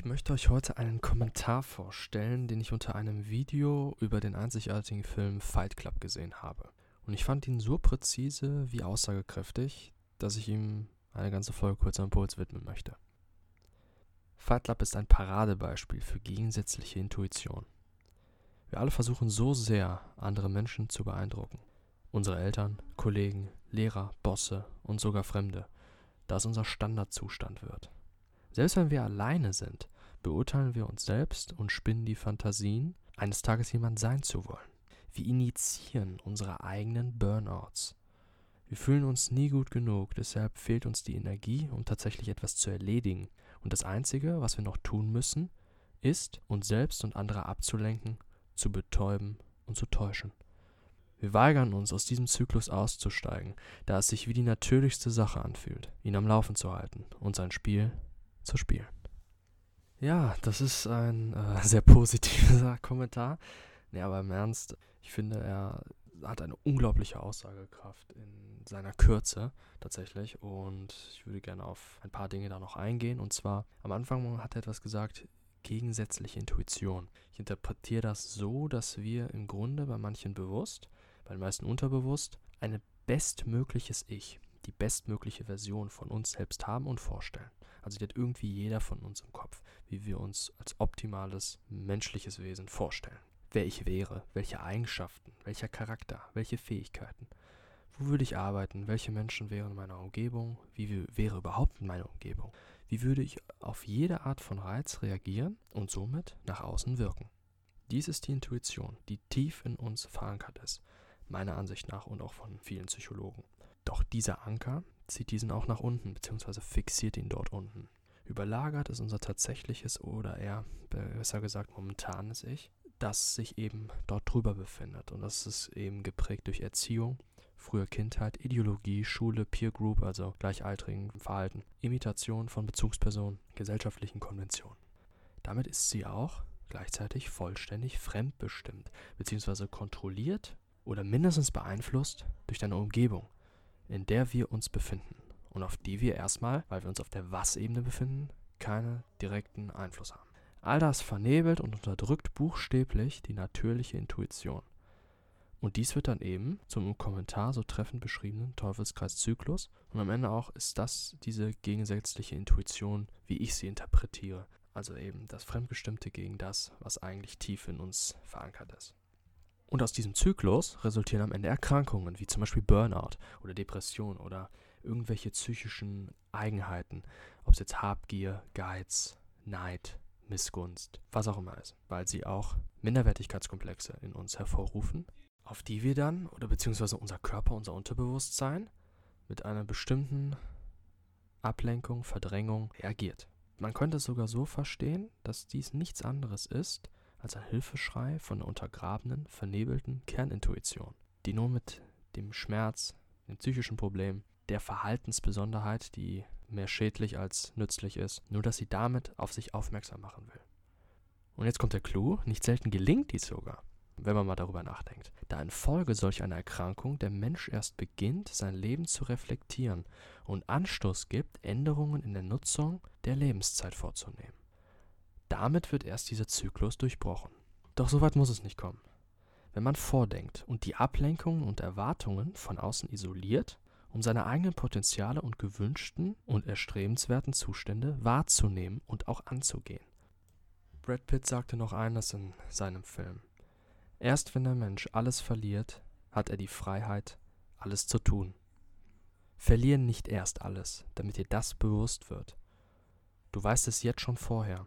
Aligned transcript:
Ich 0.00 0.06
möchte 0.06 0.32
euch 0.32 0.48
heute 0.48 0.78
einen 0.78 1.02
Kommentar 1.02 1.62
vorstellen, 1.62 2.48
den 2.48 2.58
ich 2.58 2.72
unter 2.72 2.94
einem 2.94 3.28
Video 3.28 3.94
über 4.00 4.18
den 4.18 4.34
einzigartigen 4.34 5.04
Film 5.04 5.42
Fight 5.42 5.76
Club 5.76 6.00
gesehen 6.00 6.36
habe. 6.36 6.70
Und 7.06 7.12
ich 7.12 7.22
fand 7.22 7.46
ihn 7.46 7.60
so 7.60 7.76
präzise 7.76 8.72
wie 8.72 8.82
aussagekräftig, 8.82 9.92
dass 10.16 10.36
ich 10.36 10.48
ihm 10.48 10.86
eine 11.12 11.30
ganze 11.30 11.52
Folge 11.52 11.76
kurzer 11.76 12.04
Impuls 12.04 12.38
widmen 12.38 12.64
möchte. 12.64 12.96
Fight 14.38 14.64
Club 14.64 14.80
ist 14.80 14.96
ein 14.96 15.06
Paradebeispiel 15.06 16.00
für 16.00 16.18
gegensätzliche 16.18 16.98
Intuition. 16.98 17.66
Wir 18.70 18.80
alle 18.80 18.92
versuchen 18.92 19.28
so 19.28 19.52
sehr, 19.52 20.00
andere 20.16 20.48
Menschen 20.48 20.88
zu 20.88 21.04
beeindrucken. 21.04 21.58
Unsere 22.10 22.40
Eltern, 22.40 22.78
Kollegen, 22.96 23.50
Lehrer, 23.70 24.12
Bosse 24.22 24.64
und 24.82 24.98
sogar 24.98 25.24
Fremde, 25.24 25.66
da 26.26 26.36
es 26.36 26.46
unser 26.46 26.64
Standardzustand 26.64 27.60
wird. 27.60 27.90
Selbst 28.52 28.76
wenn 28.76 28.90
wir 28.90 29.04
alleine 29.04 29.52
sind, 29.52 29.88
beurteilen 30.22 30.74
wir 30.74 30.88
uns 30.88 31.04
selbst 31.04 31.52
und 31.58 31.72
spinnen 31.72 32.04
die 32.04 32.14
Fantasien, 32.14 32.94
eines 33.16 33.42
Tages 33.42 33.72
jemand 33.72 33.98
sein 33.98 34.22
zu 34.22 34.44
wollen. 34.46 34.70
Wir 35.12 35.26
initiieren 35.26 36.20
unsere 36.24 36.62
eigenen 36.62 37.18
Burnouts. 37.18 37.96
Wir 38.68 38.76
fühlen 38.76 39.04
uns 39.04 39.30
nie 39.30 39.48
gut 39.48 39.70
genug, 39.70 40.14
deshalb 40.14 40.56
fehlt 40.56 40.86
uns 40.86 41.02
die 41.02 41.16
Energie, 41.16 41.68
um 41.72 41.84
tatsächlich 41.84 42.28
etwas 42.28 42.54
zu 42.54 42.70
erledigen. 42.70 43.28
Und 43.62 43.72
das 43.72 43.82
Einzige, 43.82 44.40
was 44.40 44.56
wir 44.56 44.64
noch 44.64 44.76
tun 44.76 45.10
müssen, 45.10 45.50
ist, 46.00 46.40
uns 46.46 46.68
selbst 46.68 47.04
und 47.04 47.16
andere 47.16 47.46
abzulenken, 47.46 48.18
zu 48.54 48.70
betäuben 48.70 49.38
und 49.66 49.76
zu 49.76 49.86
täuschen. 49.86 50.32
Wir 51.18 51.34
weigern 51.34 51.74
uns, 51.74 51.92
aus 51.92 52.06
diesem 52.06 52.26
Zyklus 52.26 52.70
auszusteigen, 52.70 53.54
da 53.84 53.98
es 53.98 54.08
sich 54.08 54.28
wie 54.28 54.32
die 54.32 54.42
natürlichste 54.42 55.10
Sache 55.10 55.44
anfühlt, 55.44 55.92
ihn 56.02 56.16
am 56.16 56.26
Laufen 56.26 56.54
zu 56.54 56.72
halten 56.72 57.04
und 57.18 57.36
sein 57.36 57.50
Spiel 57.50 57.92
zu 58.42 58.56
spielen. 58.56 58.88
Ja, 60.00 60.34
das 60.40 60.62
ist 60.62 60.86
ein 60.86 61.34
äh, 61.34 61.62
sehr 61.62 61.82
positiver 61.82 62.78
Kommentar. 62.82 63.38
Nee, 63.92 64.00
aber 64.00 64.20
im 64.20 64.30
Ernst, 64.30 64.76
ich 65.02 65.12
finde, 65.12 65.40
er 65.40 65.82
hat 66.22 66.40
eine 66.40 66.56
unglaubliche 66.64 67.20
Aussagekraft 67.20 68.10
in 68.12 68.64
seiner 68.66 68.92
Kürze 68.92 69.52
tatsächlich 69.78 70.42
und 70.42 70.92
ich 71.14 71.26
würde 71.26 71.40
gerne 71.40 71.64
auf 71.64 71.98
ein 72.02 72.10
paar 72.10 72.28
Dinge 72.28 72.48
da 72.48 72.58
noch 72.58 72.76
eingehen 72.76 73.20
und 73.20 73.32
zwar 73.32 73.66
am 73.82 73.92
Anfang 73.92 74.42
hat 74.42 74.54
er 74.54 74.60
etwas 74.60 74.82
gesagt, 74.82 75.26
gegensätzliche 75.62 76.38
Intuition. 76.38 77.08
Ich 77.32 77.38
interpretiere 77.38 78.02
das 78.02 78.32
so, 78.32 78.68
dass 78.68 78.98
wir 78.98 79.30
im 79.34 79.46
Grunde 79.46 79.86
bei 79.86 79.98
manchen 79.98 80.34
bewusst, 80.34 80.88
bei 81.24 81.34
den 81.34 81.40
meisten 81.40 81.66
unterbewusst, 81.66 82.38
ein 82.60 82.80
bestmögliches 83.06 84.04
Ich, 84.08 84.40
die 84.66 84.72
bestmögliche 84.72 85.44
Version 85.44 85.90
von 85.90 86.08
uns 86.08 86.32
selbst 86.32 86.66
haben 86.66 86.86
und 86.86 87.00
vorstellen. 87.00 87.50
Also 87.82 87.98
die 87.98 88.04
hat 88.04 88.16
irgendwie 88.16 88.50
jeder 88.50 88.80
von 88.80 88.98
uns 89.00 89.20
im 89.20 89.32
Kopf, 89.32 89.62
wie 89.88 90.04
wir 90.04 90.20
uns 90.20 90.52
als 90.58 90.74
optimales 90.78 91.58
menschliches 91.68 92.38
Wesen 92.38 92.68
vorstellen 92.68 93.18
wer 93.52 93.66
ich 93.66 93.86
wäre, 93.86 94.22
welche 94.32 94.60
Eigenschaften, 94.62 95.32
welcher 95.44 95.68
Charakter, 95.68 96.22
welche 96.34 96.58
Fähigkeiten. 96.58 97.26
Wo 97.98 98.06
würde 98.06 98.22
ich 98.22 98.36
arbeiten? 98.36 98.86
Welche 98.86 99.12
Menschen 99.12 99.50
wären 99.50 99.72
in 99.72 99.76
meiner 99.76 99.98
Umgebung? 99.98 100.56
Wie 100.74 101.06
wäre 101.14 101.38
überhaupt 101.38 101.80
meine 101.80 102.06
Umgebung? 102.06 102.52
Wie 102.88 103.02
würde 103.02 103.22
ich 103.22 103.38
auf 103.60 103.86
jede 103.86 104.22
Art 104.22 104.40
von 104.40 104.58
Reiz 104.58 105.02
reagieren 105.02 105.58
und 105.70 105.90
somit 105.90 106.36
nach 106.46 106.60
außen 106.60 106.98
wirken? 106.98 107.28
Dies 107.90 108.08
ist 108.08 108.28
die 108.28 108.32
Intuition, 108.32 108.96
die 109.08 109.18
tief 109.28 109.64
in 109.64 109.76
uns 109.76 110.06
verankert 110.06 110.58
ist, 110.58 110.82
meiner 111.28 111.56
Ansicht 111.56 111.88
nach 111.88 112.06
und 112.06 112.22
auch 112.22 112.32
von 112.32 112.58
vielen 112.60 112.86
Psychologen. 112.86 113.44
Doch 113.84 114.02
dieser 114.02 114.46
Anker 114.46 114.82
zieht 115.06 115.30
diesen 115.30 115.50
auch 115.50 115.66
nach 115.66 115.80
unten, 115.80 116.14
beziehungsweise 116.14 116.60
fixiert 116.60 117.16
ihn 117.16 117.28
dort 117.28 117.52
unten. 117.52 117.88
Überlagert 118.24 118.90
ist 118.90 119.00
unser 119.00 119.18
tatsächliches 119.18 120.00
oder 120.00 120.38
eher, 120.38 120.64
besser 120.90 121.40
gesagt, 121.40 121.76
momentanes 121.76 122.44
Ich 122.44 122.70
das 123.00 123.34
sich 123.34 123.58
eben 123.58 123.88
dort 124.06 124.22
drüber 124.32 124.54
befindet. 124.54 125.10
Und 125.10 125.22
das 125.22 125.46
ist 125.46 125.68
eben 125.70 126.02
geprägt 126.02 126.46
durch 126.46 126.60
Erziehung, 126.60 127.18
frühe 127.56 127.86
Kindheit, 127.86 128.44
Ideologie, 128.44 129.04
Schule, 129.04 129.44
Peer 129.44 129.72
Group, 129.72 130.02
also 130.02 130.34
gleichaltrigen 130.38 131.10
Verhalten, 131.18 131.64
Imitation 131.80 132.48
von 132.48 132.66
Bezugspersonen, 132.66 133.40
gesellschaftlichen 133.54 134.20
Konventionen. 134.20 134.76
Damit 135.42 135.66
ist 135.66 135.90
sie 135.90 136.06
auch 136.06 136.42
gleichzeitig 136.68 137.30
vollständig 137.30 137.98
fremdbestimmt, 137.98 138.90
beziehungsweise 139.18 139.66
kontrolliert 139.66 140.56
oder 140.84 141.02
mindestens 141.02 141.50
beeinflusst 141.50 142.26
durch 142.46 142.58
deine 142.58 142.76
Umgebung, 142.76 143.26
in 143.90 144.06
der 144.06 144.32
wir 144.32 144.50
uns 144.52 144.68
befinden 144.68 145.16
und 145.50 145.62
auf 145.62 145.76
die 145.76 146.00
wir 146.00 146.14
erstmal, 146.14 146.64
weil 146.68 146.82
wir 146.82 146.88
uns 146.88 147.00
auf 147.00 147.10
der 147.10 147.30
Was-Ebene 147.30 147.82
befinden, 147.82 148.30
keinen 148.58 149.02
direkten 149.20 149.70
Einfluss 149.70 150.14
haben. 150.14 150.28
All 150.62 150.78
das 150.78 151.00
vernebelt 151.00 151.60
und 151.60 151.74
unterdrückt 151.74 152.34
buchstäblich 152.34 153.22
die 153.22 153.32
natürliche 153.32 153.96
Intuition. 153.96 154.62
Und 155.60 155.76
dies 155.76 155.94
wird 155.94 156.08
dann 156.08 156.20
eben 156.20 156.58
zum 156.68 156.86
im 156.86 156.96
Kommentar 156.96 157.52
so 157.52 157.62
treffend 157.62 158.00
beschriebenen 158.00 158.56
Teufelskreiszyklus. 158.56 159.70
Und 159.92 160.00
am 160.00 160.10
Ende 160.10 160.30
auch 160.30 160.50
ist 160.50 160.78
das 160.78 161.16
diese 161.22 161.52
gegensätzliche 161.62 162.34
Intuition, 162.34 163.08
wie 163.26 163.36
ich 163.38 163.54
sie 163.54 163.66
interpretiere. 163.66 164.46
Also 164.72 164.96
eben 164.96 165.28
das 165.28 165.44
Fremdbestimmte 165.44 166.10
gegen 166.10 166.38
das, 166.38 166.72
was 166.80 166.98
eigentlich 166.98 167.38
tief 167.38 167.68
in 167.68 167.78
uns 167.78 168.14
verankert 168.22 168.72
ist. 168.72 168.94
Und 169.70 169.82
aus 169.82 169.92
diesem 169.92 170.14
Zyklus 170.14 170.84
resultieren 170.84 171.22
am 171.22 171.32
Ende 171.32 171.48
Erkrankungen, 171.48 172.18
wie 172.18 172.26
zum 172.26 172.40
Beispiel 172.40 172.60
Burnout 172.62 173.16
oder 173.42 173.54
Depression 173.54 174.16
oder 174.16 174.50
irgendwelche 174.82 175.30
psychischen 175.30 176.10
Eigenheiten, 176.32 177.04
ob 177.44 177.52
es 177.52 177.60
jetzt 177.60 177.80
Habgier, 177.80 178.42
Geiz, 178.52 179.16
Neid, 179.44 179.98
Missgunst, 180.28 181.00
was 181.12 181.28
auch 181.28 181.38
immer 181.38 181.56
ist, 181.58 181.76
weil 181.88 182.08
sie 182.08 182.26
auch 182.26 182.56
Minderwertigkeitskomplexe 182.82 183.96
in 184.02 184.12
uns 184.12 184.38
hervorrufen, 184.38 185.06
auf 185.44 185.62
die 185.62 185.84
wir 185.84 185.94
dann, 185.94 186.26
oder 186.26 186.48
beziehungsweise 186.48 186.96
unser 186.96 187.18
Körper, 187.18 187.54
unser 187.54 187.72
Unterbewusstsein, 187.72 188.70
mit 189.28 189.44
einer 189.44 189.64
bestimmten 189.64 190.34
Ablenkung, 191.42 192.02
Verdrängung 192.02 192.72
reagiert. 192.72 193.28
Man 193.58 193.72
könnte 193.72 193.98
es 193.98 194.04
sogar 194.04 194.26
so 194.26 194.46
verstehen, 194.46 195.10
dass 195.22 195.46
dies 195.46 195.74
nichts 195.74 196.02
anderes 196.02 196.46
ist 196.46 196.90
als 197.22 197.36
ein 197.36 197.44
Hilfeschrei 197.44 198.18
von 198.18 198.38
der 198.38 198.48
untergrabenen, 198.48 199.26
vernebelten 199.26 200.02
Kernintuition, 200.06 200.94
die 201.26 201.32
nur 201.32 201.48
mit 201.48 201.82
dem 202.16 202.32
Schmerz, 202.32 202.94
dem 203.28 203.36
psychischen 203.36 203.76
Problem, 203.76 204.22
der 204.48 204.60
Verhaltensbesonderheit, 204.60 205.94
die 205.96 206.24
mehr 206.48 206.66
schädlich 206.66 207.18
als 207.18 207.52
nützlich 207.56 207.96
ist, 207.96 208.22
nur 208.30 208.42
dass 208.42 208.56
sie 208.56 208.66
damit 208.66 209.12
auf 209.18 209.32
sich 209.32 209.54
aufmerksam 209.54 210.00
machen 210.00 210.26
will. 210.28 210.40
Und 211.36 211.46
jetzt 211.46 211.58
kommt 211.58 211.72
der 211.72 211.80
Clou, 211.80 212.18
nicht 212.24 212.44
selten 212.44 212.70
gelingt 212.70 213.12
dies 213.12 213.26
sogar, 213.26 213.62
wenn 213.96 214.16
man 214.16 214.26
mal 214.26 214.36
darüber 214.36 214.62
nachdenkt, 214.62 215.12
da 215.28 215.40
infolge 215.40 215.94
solch 215.94 216.22
einer 216.22 216.36
Erkrankung 216.36 216.98
der 216.98 217.10
Mensch 217.10 217.48
erst 217.48 217.76
beginnt, 217.76 218.28
sein 218.28 218.54
Leben 218.54 218.86
zu 218.86 219.04
reflektieren 219.04 219.84
und 220.24 220.48
Anstoß 220.48 221.08
gibt, 221.08 221.38
Änderungen 221.44 222.02
in 222.02 222.14
der 222.14 222.22
Nutzung 222.22 222.80
der 223.04 223.16
Lebenszeit 223.16 223.74
vorzunehmen. 223.74 224.39
Damit 225.30 225.72
wird 225.72 225.84
erst 225.84 226.10
dieser 226.10 226.26
Zyklus 226.26 226.76
durchbrochen. 226.76 227.30
Doch 227.74 227.88
so 227.88 228.02
weit 228.02 228.16
muss 228.16 228.28
es 228.28 228.42
nicht 228.42 228.58
kommen. 228.58 228.82
Wenn 229.54 229.62
man 229.62 229.76
vordenkt 229.76 230.44
und 230.46 230.66
die 230.66 230.74
Ablenkungen 230.74 231.42
und 231.42 231.60
Erwartungen 231.60 232.34
von 232.34 232.58
außen 232.58 232.90
isoliert 232.90 233.58
um 233.92 234.02
seine 234.02 234.26
eigenen 234.26 234.54
Potenziale 234.54 235.20
und 235.20 235.38
gewünschten 235.38 236.16
und 236.26 236.46
erstrebenswerten 236.46 237.32
Zustände 237.32 237.98
wahrzunehmen 238.00 238.80
und 238.86 239.08
auch 239.08 239.26
anzugehen. 239.26 239.84
Brad 240.82 241.06
Pitt 241.06 241.26
sagte 241.26 241.56
noch 241.56 241.72
eines 241.72 242.12
in 242.12 242.32
seinem 242.48 242.84
Film. 242.84 243.20
Erst 243.98 244.34
wenn 244.34 244.44
der 244.44 244.54
Mensch 244.54 244.88
alles 244.92 245.20
verliert, 245.20 245.82
hat 246.12 246.30
er 246.30 246.36
die 246.36 246.48
Freiheit, 246.48 247.18
alles 247.58 247.86
zu 247.86 247.98
tun. 247.98 248.34
Verlieren 249.36 249.86
nicht 249.86 250.08
erst 250.08 250.42
alles, 250.42 250.84
damit 250.94 251.16
dir 251.16 251.26
das 251.28 251.54
bewusst 251.54 252.10
wird. 252.10 252.36
Du 253.32 253.42
weißt 253.42 253.68
es 253.68 253.82
jetzt 253.82 254.00
schon 254.00 254.16
vorher. 254.16 254.66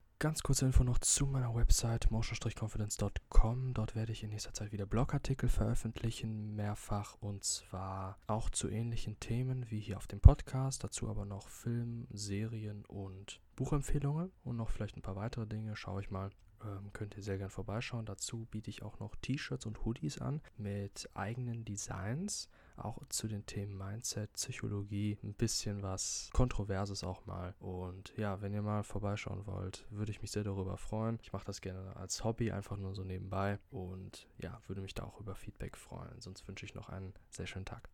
Ganz 0.21 0.43
kurze 0.43 0.67
Info 0.67 0.83
noch 0.83 0.99
zu 0.99 1.25
meiner 1.25 1.55
Website 1.55 2.11
motion-confidence.com. 2.11 3.73
Dort 3.73 3.95
werde 3.95 4.11
ich 4.11 4.21
in 4.21 4.29
nächster 4.29 4.53
Zeit 4.53 4.71
wieder 4.71 4.85
Blogartikel 4.85 5.49
veröffentlichen, 5.49 6.55
mehrfach 6.55 7.17
und 7.21 7.43
zwar 7.43 8.19
auch 8.27 8.51
zu 8.51 8.69
ähnlichen 8.69 9.19
Themen 9.19 9.65
wie 9.71 9.79
hier 9.79 9.97
auf 9.97 10.05
dem 10.05 10.19
Podcast. 10.19 10.83
Dazu 10.83 11.09
aber 11.09 11.25
noch 11.25 11.49
Film, 11.49 12.05
Serien 12.11 12.85
und 12.85 13.41
Buchempfehlungen 13.55 14.31
und 14.43 14.57
noch 14.57 14.69
vielleicht 14.69 14.95
ein 14.95 15.01
paar 15.01 15.15
weitere 15.15 15.47
Dinge. 15.47 15.75
Schaue 15.75 16.01
ich 16.01 16.11
mal. 16.11 16.29
Ähm, 16.65 16.91
könnt 16.93 17.15
ihr 17.15 17.23
sehr 17.23 17.37
gerne 17.37 17.49
vorbeischauen. 17.49 18.05
Dazu 18.05 18.47
biete 18.51 18.69
ich 18.69 18.83
auch 18.83 18.99
noch 18.99 19.15
T-Shirts 19.15 19.65
und 19.65 19.83
Hoodies 19.85 20.19
an 20.19 20.41
mit 20.57 21.09
eigenen 21.13 21.65
Designs 21.65 22.49
auch 22.77 22.99
zu 23.09 23.27
den 23.27 23.45
Themen 23.45 23.77
Mindset, 23.77 24.33
Psychologie, 24.33 25.17
ein 25.23 25.33
bisschen 25.33 25.83
was 25.83 26.29
Kontroverses 26.33 27.03
auch 27.03 27.25
mal. 27.25 27.53
Und 27.59 28.13
ja, 28.17 28.41
wenn 28.41 28.53
ihr 28.53 28.61
mal 28.61 28.83
vorbeischauen 28.83 29.45
wollt, 29.45 29.85
würde 29.89 30.11
ich 30.11 30.21
mich 30.21 30.31
sehr 30.31 30.43
darüber 30.43 30.77
freuen. 30.77 31.19
Ich 31.21 31.33
mache 31.33 31.45
das 31.45 31.61
gerne 31.61 31.95
als 31.95 32.23
Hobby, 32.23 32.51
einfach 32.51 32.77
nur 32.77 32.95
so 32.95 33.03
nebenbei. 33.03 33.59
Und 33.69 34.27
ja, 34.39 34.61
würde 34.67 34.81
mich 34.81 34.93
da 34.93 35.03
auch 35.03 35.19
über 35.19 35.35
Feedback 35.35 35.77
freuen. 35.77 36.19
Sonst 36.19 36.47
wünsche 36.47 36.65
ich 36.65 36.73
noch 36.73 36.89
einen 36.89 37.13
sehr 37.29 37.47
schönen 37.47 37.65
Tag. 37.65 37.89